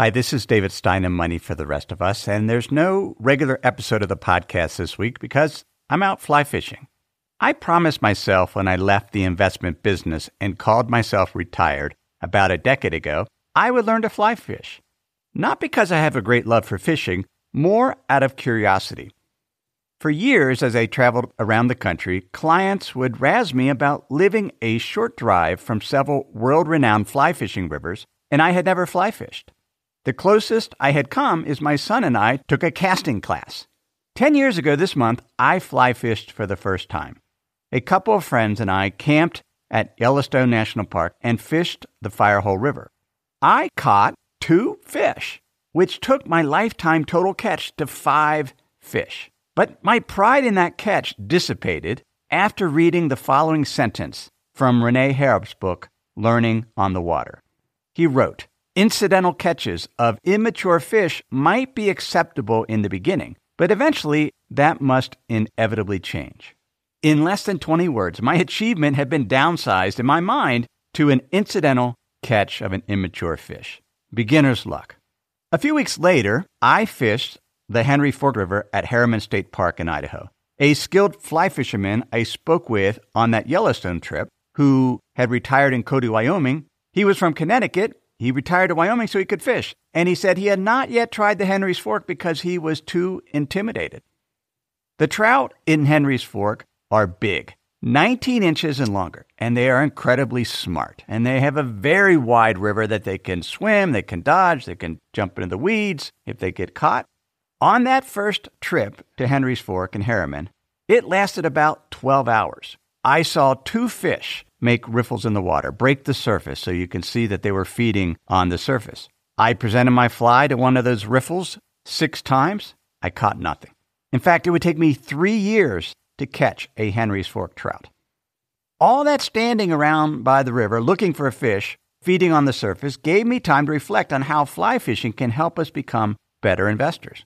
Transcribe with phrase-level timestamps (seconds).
[0.00, 3.14] Hi, this is David Stein and Money for the Rest of Us, and there's no
[3.18, 6.86] regular episode of the podcast this week because I'm out fly fishing.
[7.38, 12.56] I promised myself when I left the investment business and called myself retired about a
[12.56, 14.80] decade ago, I would learn to fly fish.
[15.34, 19.10] Not because I have a great love for fishing, more out of curiosity.
[20.00, 24.78] For years, as I traveled around the country, clients would razz me about living a
[24.78, 29.52] short drive from several world renowned fly fishing rivers, and I had never fly fished.
[30.04, 33.66] The closest I had come is my son and I took a casting class.
[34.14, 37.20] Ten years ago this month, I fly fished for the first time.
[37.70, 42.60] A couple of friends and I camped at Yellowstone National Park and fished the Firehole
[42.60, 42.90] River.
[43.42, 45.40] I caught two fish,
[45.72, 49.30] which took my lifetime total catch to five fish.
[49.54, 55.54] But my pride in that catch dissipated after reading the following sentence from Rene Harrop's
[55.54, 57.40] book, Learning on the Water.
[57.94, 58.46] He wrote,
[58.76, 65.16] Incidental catches of immature fish might be acceptable in the beginning, but eventually that must
[65.28, 66.54] inevitably change.
[67.02, 71.22] In less than 20 words, my achievement had been downsized in my mind to an
[71.32, 73.80] incidental catch of an immature fish.
[74.14, 74.96] Beginner's luck.
[75.50, 79.88] A few weeks later, I fished the Henry Fork River at Harriman State Park in
[79.88, 80.28] Idaho.
[80.60, 85.82] A skilled fly fisherman I spoke with on that Yellowstone trip, who had retired in
[85.82, 90.06] Cody, Wyoming, he was from Connecticut he retired to Wyoming so he could fish, and
[90.06, 94.02] he said he had not yet tried the Henry's Fork because he was too intimidated.
[94.98, 100.44] The trout in Henry's Fork are big, 19 inches and longer, and they are incredibly
[100.44, 101.02] smart.
[101.08, 104.76] And they have a very wide river that they can swim, they can dodge, they
[104.76, 107.06] can jump into the weeds if they get caught.
[107.62, 110.50] On that first trip to Henry's Fork in Harriman,
[110.88, 112.76] it lasted about 12 hours.
[113.04, 117.02] I saw two fish make riffles in the water, break the surface so you can
[117.02, 119.08] see that they were feeding on the surface.
[119.38, 122.74] I presented my fly to one of those riffles six times.
[123.00, 123.70] I caught nothing.
[124.12, 127.88] In fact, it would take me three years to catch a Henry's Fork trout.
[128.78, 132.96] All that standing around by the river looking for a fish feeding on the surface
[132.96, 137.24] gave me time to reflect on how fly fishing can help us become better investors.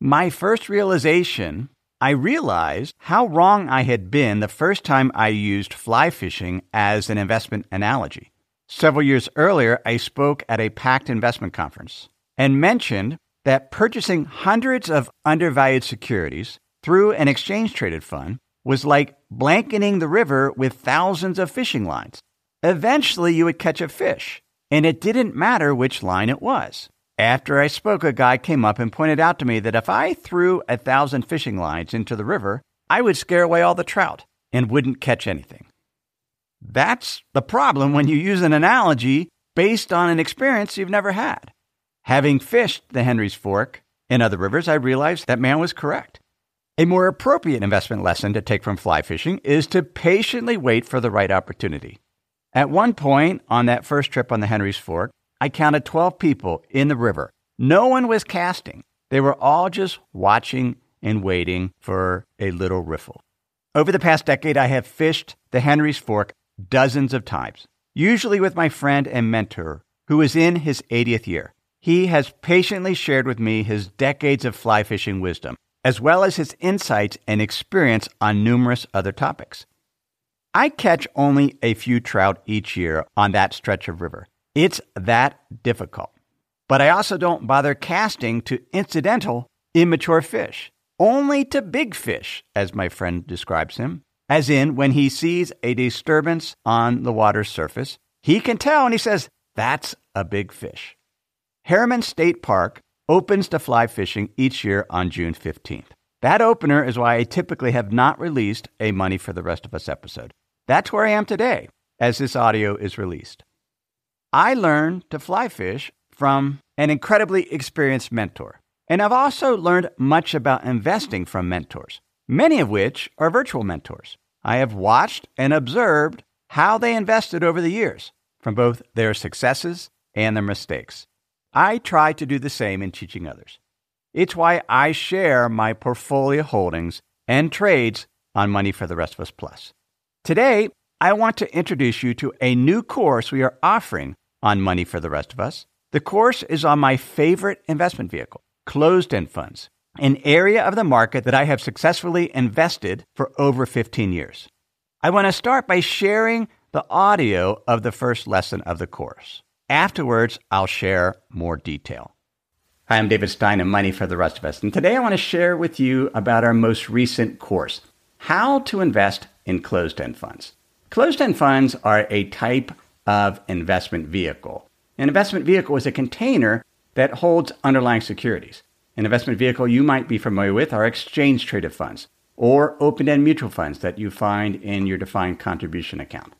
[0.00, 1.70] My first realization
[2.04, 7.08] I realized how wrong I had been the first time I used fly fishing as
[7.08, 8.30] an investment analogy.
[8.68, 13.16] Several years earlier, I spoke at a packed investment conference and mentioned
[13.46, 20.06] that purchasing hundreds of undervalued securities through an exchange traded fund was like blanketing the
[20.06, 22.20] river with thousands of fishing lines.
[22.62, 26.90] Eventually, you would catch a fish, and it didn't matter which line it was.
[27.18, 30.14] After I spoke, a guy came up and pointed out to me that if I
[30.14, 32.60] threw a thousand fishing lines into the river,
[32.90, 35.66] I would scare away all the trout and wouldn't catch anything.
[36.60, 41.52] That's the problem when you use an analogy based on an experience you've never had.
[42.02, 46.18] Having fished the Henry's Fork and other rivers, I realized that man was correct.
[46.76, 51.00] A more appropriate investment lesson to take from fly fishing is to patiently wait for
[51.00, 52.00] the right opportunity.
[52.52, 56.62] At one point on that first trip on the Henry's Fork, I counted 12 people
[56.70, 57.30] in the river.
[57.58, 58.82] No one was casting.
[59.10, 63.20] They were all just watching and waiting for a little riffle.
[63.74, 66.32] Over the past decade, I have fished the Henry's Fork
[66.68, 71.52] dozens of times, usually with my friend and mentor, who is in his 80th year.
[71.80, 76.36] He has patiently shared with me his decades of fly fishing wisdom, as well as
[76.36, 79.66] his insights and experience on numerous other topics.
[80.54, 84.26] I catch only a few trout each year on that stretch of river.
[84.54, 86.10] It's that difficult.
[86.68, 92.74] But I also don't bother casting to incidental, immature fish, only to big fish, as
[92.74, 94.02] my friend describes him.
[94.28, 98.94] As in, when he sees a disturbance on the water's surface, he can tell and
[98.94, 100.96] he says, That's a big fish.
[101.64, 105.90] Harriman State Park opens to fly fishing each year on June 15th.
[106.22, 109.74] That opener is why I typically have not released a Money for the Rest of
[109.74, 110.32] Us episode.
[110.66, 111.68] That's where I am today,
[112.00, 113.42] as this audio is released.
[114.34, 118.58] I learned to fly fish from an incredibly experienced mentor.
[118.88, 124.16] And I've also learned much about investing from mentors, many of which are virtual mentors.
[124.42, 128.10] I have watched and observed how they invested over the years,
[128.40, 131.06] from both their successes and their mistakes.
[131.52, 133.60] I try to do the same in teaching others.
[134.12, 139.20] It's why I share my portfolio holdings and trades on Money for the Rest of
[139.20, 139.72] Us Plus.
[140.24, 140.70] Today,
[141.00, 145.00] I want to introduce you to a new course we are offering on money for
[145.00, 145.66] the rest of us.
[145.90, 150.84] The course is on my favorite investment vehicle, closed end funds, an area of the
[150.84, 154.48] market that I have successfully invested for over 15 years.
[155.02, 159.42] I want to start by sharing the audio of the first lesson of the course.
[159.70, 162.14] Afterwards, I'll share more detail.
[162.88, 164.62] Hi, I'm David Stein of Money for the Rest of Us.
[164.62, 167.80] And today I want to share with you about our most recent course,
[168.18, 170.52] How to Invest in Closed End Funds.
[170.90, 172.70] Closed end funds are a type
[173.06, 174.68] of investment vehicle.
[174.98, 176.64] An investment vehicle is a container
[176.94, 178.62] that holds underlying securities.
[178.96, 183.24] An investment vehicle you might be familiar with are exchange traded funds or open end
[183.24, 186.32] mutual funds that you find in your defined contribution account.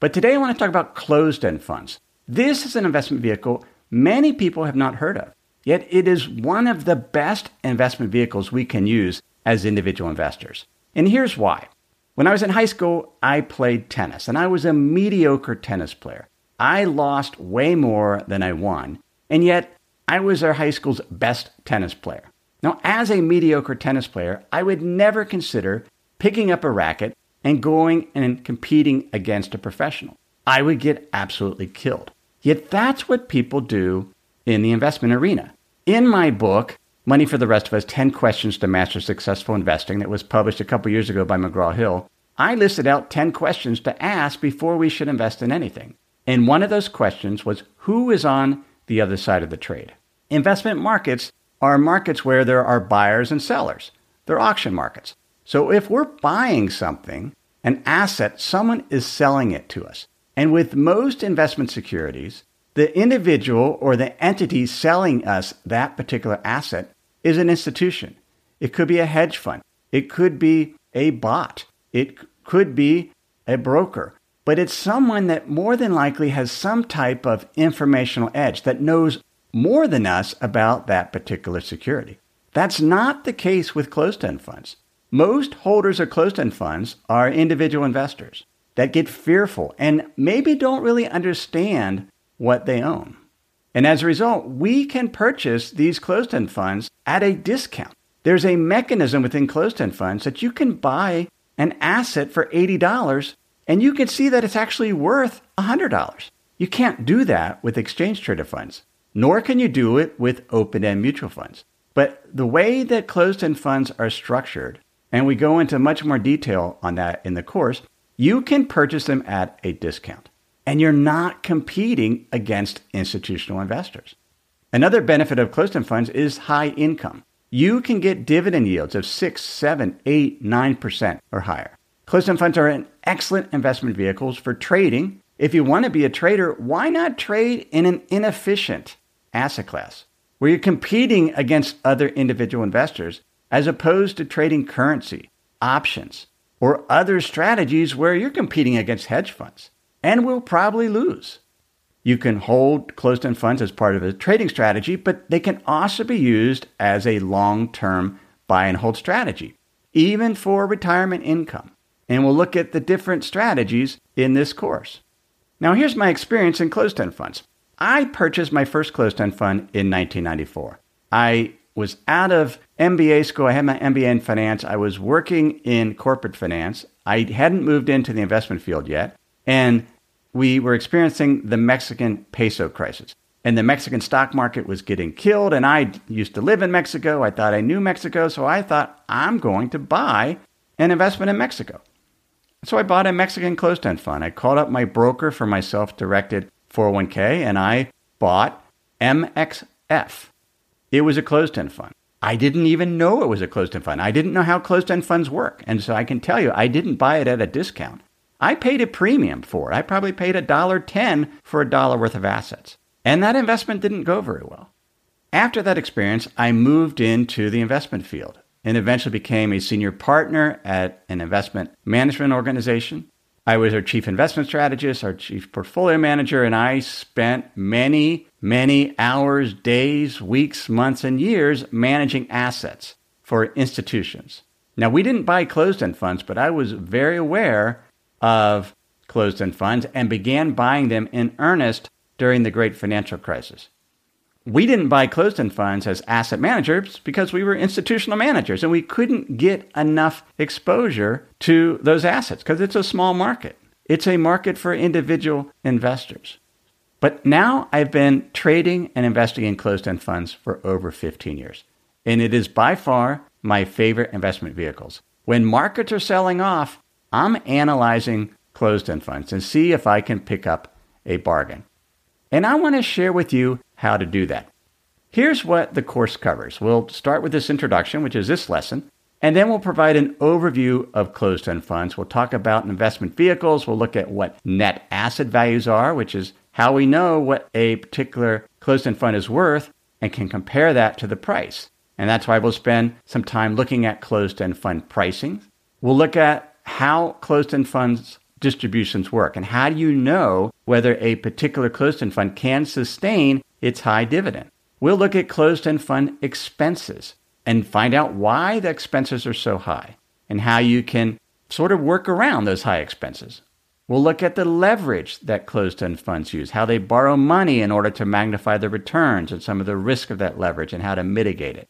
[0.00, 1.98] But today I want to talk about closed end funds.
[2.26, 5.32] This is an investment vehicle many people have not heard of.
[5.64, 10.66] Yet it is one of the best investment vehicles we can use as individual investors.
[10.94, 11.68] And here's why.
[12.18, 15.94] When I was in high school, I played tennis and I was a mediocre tennis
[15.94, 16.26] player.
[16.58, 18.98] I lost way more than I won,
[19.30, 19.72] and yet
[20.08, 22.24] I was our high school's best tennis player.
[22.60, 25.84] Now, as a mediocre tennis player, I would never consider
[26.18, 30.16] picking up a racket and going and competing against a professional.
[30.44, 32.10] I would get absolutely killed.
[32.42, 34.12] Yet that's what people do
[34.44, 35.54] in the investment arena.
[35.86, 36.78] In my book,
[37.08, 40.60] Money for the Rest of Us 10 Questions to Master Successful Investing, that was published
[40.60, 42.06] a couple years ago by McGraw Hill,
[42.36, 45.94] I listed out 10 questions to ask before we should invest in anything.
[46.26, 49.94] And one of those questions was who is on the other side of the trade?
[50.28, 51.32] Investment markets
[51.62, 53.90] are markets where there are buyers and sellers,
[54.26, 55.16] they're auction markets.
[55.46, 57.34] So if we're buying something,
[57.64, 60.06] an asset, someone is selling it to us.
[60.36, 62.44] And with most investment securities,
[62.74, 68.16] the individual or the entity selling us that particular asset is an institution.
[68.60, 69.62] It could be a hedge fund.
[69.92, 71.64] It could be a bot.
[71.92, 73.12] It could be
[73.46, 74.14] a broker.
[74.44, 79.22] But it's someone that more than likely has some type of informational edge that knows
[79.52, 82.18] more than us about that particular security.
[82.52, 84.76] That's not the case with closed end funds.
[85.10, 88.44] Most holders of closed end funds are individual investors
[88.74, 93.16] that get fearful and maybe don't really understand what they own.
[93.78, 97.94] And as a result, we can purchase these closed end funds at a discount.
[98.24, 103.36] There's a mechanism within closed end funds that you can buy an asset for $80
[103.68, 106.30] and you can see that it's actually worth $100.
[106.56, 108.82] You can't do that with exchange traded funds,
[109.14, 111.64] nor can you do it with open end mutual funds.
[111.94, 114.80] But the way that closed end funds are structured,
[115.12, 117.82] and we go into much more detail on that in the course,
[118.16, 120.27] you can purchase them at a discount
[120.68, 124.14] and you're not competing against institutional investors.
[124.70, 127.24] Another benefit of closed-end funds is high income.
[127.48, 131.78] You can get dividend yields of 6, 7, 8, 9% or higher.
[132.04, 135.22] Closed-end funds are an excellent investment vehicles for trading.
[135.38, 138.98] If you want to be a trader, why not trade in an inefficient
[139.32, 140.04] asset class
[140.36, 145.30] where you're competing against other individual investors as opposed to trading currency,
[145.62, 146.26] options,
[146.60, 149.70] or other strategies where you're competing against hedge funds?
[150.02, 151.40] And will probably lose.
[152.02, 155.60] You can hold closed end funds as part of a trading strategy, but they can
[155.66, 159.54] also be used as a long term buy and hold strategy,
[159.92, 161.72] even for retirement income.
[162.08, 165.00] And we'll look at the different strategies in this course.
[165.60, 167.42] Now, here's my experience in closed end funds.
[167.78, 170.80] I purchased my first closed end fund in 1994.
[171.12, 173.46] I was out of MBA school.
[173.46, 174.64] I had my MBA in finance.
[174.64, 176.86] I was working in corporate finance.
[177.06, 179.14] I hadn't moved into the investment field yet.
[179.48, 179.86] And
[180.34, 183.14] we were experiencing the Mexican peso crisis.
[183.44, 185.54] And the Mexican stock market was getting killed.
[185.54, 187.24] And I used to live in Mexico.
[187.24, 188.28] I thought I knew Mexico.
[188.28, 190.36] So I thought, I'm going to buy
[190.78, 191.80] an investment in Mexico.
[192.64, 194.22] So I bought a Mexican closed end fund.
[194.22, 198.62] I called up my broker for my self directed 401k and I bought
[199.00, 200.26] MXF.
[200.90, 201.94] It was a closed end fund.
[202.20, 204.02] I didn't even know it was a closed end fund.
[204.02, 205.62] I didn't know how closed end funds work.
[205.66, 208.02] And so I can tell you, I didn't buy it at a discount.
[208.40, 209.74] I paid a premium for it.
[209.74, 212.76] I probably paid a dollar ten for a dollar worth of assets.
[213.04, 214.70] And that investment didn't go very well.
[215.32, 220.60] After that experience, I moved into the investment field and eventually became a senior partner
[220.64, 223.08] at an investment management organization.
[223.46, 228.94] I was our chief investment strategist, our chief portfolio manager, and I spent many, many
[228.98, 234.42] hours, days, weeks, months, and years managing assets for institutions.
[234.76, 237.82] Now, we didn't buy closed end funds, but I was very aware
[238.20, 238.74] of
[239.06, 243.68] closed end funds and began buying them in earnest during the great financial crisis.
[244.44, 248.72] We didn't buy closed end funds as asset managers because we were institutional managers and
[248.72, 253.58] we couldn't get enough exposure to those assets because it's a small market.
[253.84, 256.38] It's a market for individual investors.
[257.00, 261.64] But now I've been trading and investing in closed end funds for over 15 years.
[262.04, 265.02] And it is by far my favorite investment vehicles.
[265.24, 266.80] When markets are selling off,
[267.12, 271.64] I'm analyzing closed end funds and see if I can pick up a bargain.
[272.30, 274.50] And I want to share with you how to do that.
[275.10, 276.60] Here's what the course covers.
[276.60, 278.90] We'll start with this introduction, which is this lesson,
[279.22, 281.96] and then we'll provide an overview of closed end funds.
[281.96, 283.66] We'll talk about investment vehicles.
[283.66, 287.76] We'll look at what net asset values are, which is how we know what a
[287.76, 291.70] particular closed end fund is worth and can compare that to the price.
[291.96, 295.42] And that's why we'll spend some time looking at closed end fund pricing.
[295.80, 300.96] We'll look at how closed end funds distributions work and how do you know whether
[301.00, 304.50] a particular closed end fund can sustain its high dividend.
[304.80, 309.58] We'll look at closed end fund expenses and find out why the expenses are so
[309.58, 309.96] high
[310.28, 313.42] and how you can sort of work around those high expenses.
[313.88, 317.72] We'll look at the leverage that closed end funds use, how they borrow money in
[317.72, 320.94] order to magnify the returns and some of the risk of that leverage and how
[320.94, 321.68] to mitigate it.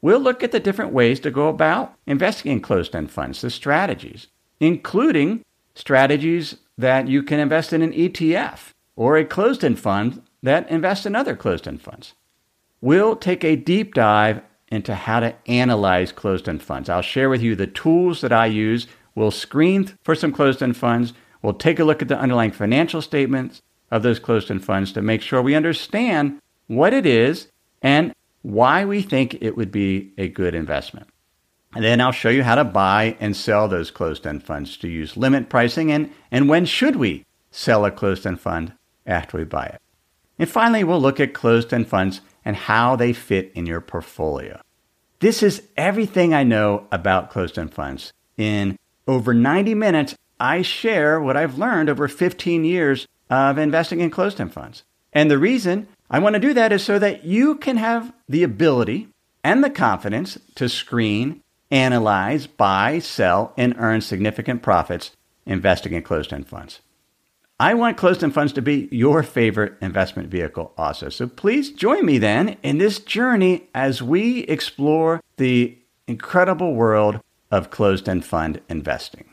[0.00, 3.50] We'll look at the different ways to go about investing in closed end funds, the
[3.50, 4.28] strategies,
[4.60, 5.44] including
[5.74, 11.06] strategies that you can invest in an ETF or a closed end fund that invests
[11.06, 12.14] in other closed end funds.
[12.80, 16.88] We'll take a deep dive into how to analyze closed end funds.
[16.88, 18.86] I'll share with you the tools that I use.
[19.14, 21.12] We'll screen for some closed end funds.
[21.42, 25.02] We'll take a look at the underlying financial statements of those closed end funds to
[25.02, 27.48] make sure we understand what it is
[27.82, 31.08] and why we think it would be a good investment.
[31.74, 34.88] And then I'll show you how to buy and sell those closed end funds to
[34.88, 38.72] use limit pricing and, and when should we sell a closed end fund
[39.06, 39.80] after we buy it.
[40.38, 44.60] And finally, we'll look at closed end funds and how they fit in your portfolio.
[45.20, 48.12] This is everything I know about closed end funds.
[48.36, 48.76] In
[49.08, 54.40] over 90 minutes, I share what I've learned over 15 years of investing in closed
[54.40, 54.84] end funds.
[55.12, 58.42] And the reason I want to do that is so that you can have the
[58.42, 59.08] ability
[59.42, 65.12] and the confidence to screen, analyze, buy, sell, and earn significant profits
[65.44, 66.80] investing in closed end funds.
[67.58, 71.08] I want closed end funds to be your favorite investment vehicle also.
[71.08, 77.20] So please join me then in this journey as we explore the incredible world
[77.50, 79.24] of closed end fund investing.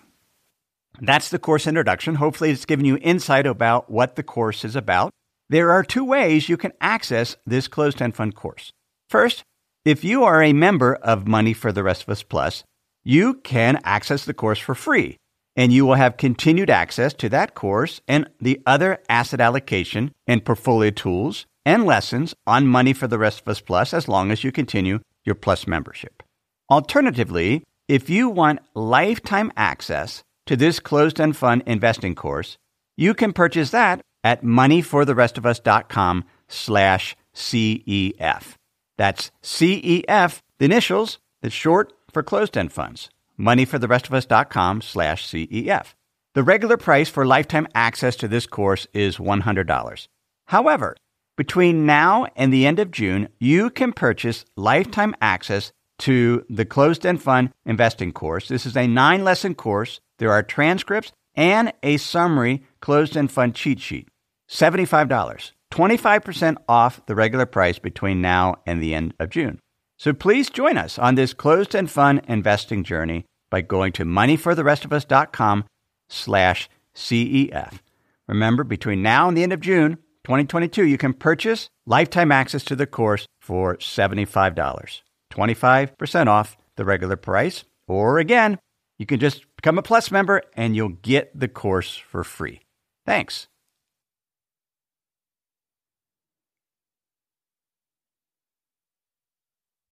[1.01, 2.15] That's the course introduction.
[2.15, 5.11] Hopefully, it's given you insight about what the course is about.
[5.49, 8.71] There are two ways you can access this closed end fund course.
[9.09, 9.43] First,
[9.85, 12.63] if you are a member of Money for the Rest of Us Plus,
[13.03, 15.17] you can access the course for free
[15.55, 20.45] and you will have continued access to that course and the other asset allocation and
[20.45, 24.43] portfolio tools and lessons on Money for the Rest of Us Plus as long as
[24.43, 26.23] you continue your Plus membership.
[26.69, 32.57] Alternatively, if you want lifetime access to this closed end fund investing course,
[32.97, 38.55] you can purchase that at moneyfortherestofus.com slash CEF.
[38.97, 43.09] That's CEF, the initials, that's short for closed end funds
[43.39, 45.93] moneyfortherestofus.com slash CEF.
[46.33, 50.07] The regular price for lifetime access to this course is $100.
[50.45, 50.95] However,
[51.35, 57.05] between now and the end of June, you can purchase lifetime access to the closed
[57.05, 58.47] end fund investing course.
[58.47, 59.99] This is a nine lesson course.
[60.19, 64.09] There are transcripts and a summary closed end fund cheat sheet.
[64.49, 69.59] $75, 25% off the regular price between now and the end of June.
[69.97, 75.65] So please join us on this closed end fund investing journey by going to moneyfortherestofus.com
[76.09, 77.79] slash CEF.
[78.27, 82.75] Remember, between now and the end of June 2022, you can purchase lifetime access to
[82.75, 85.01] the course for $75,
[85.31, 87.63] 25% off the regular price.
[87.87, 88.59] Or again,
[88.99, 92.61] you can just become a Plus member and you'll get the course for free.
[93.05, 93.47] Thanks.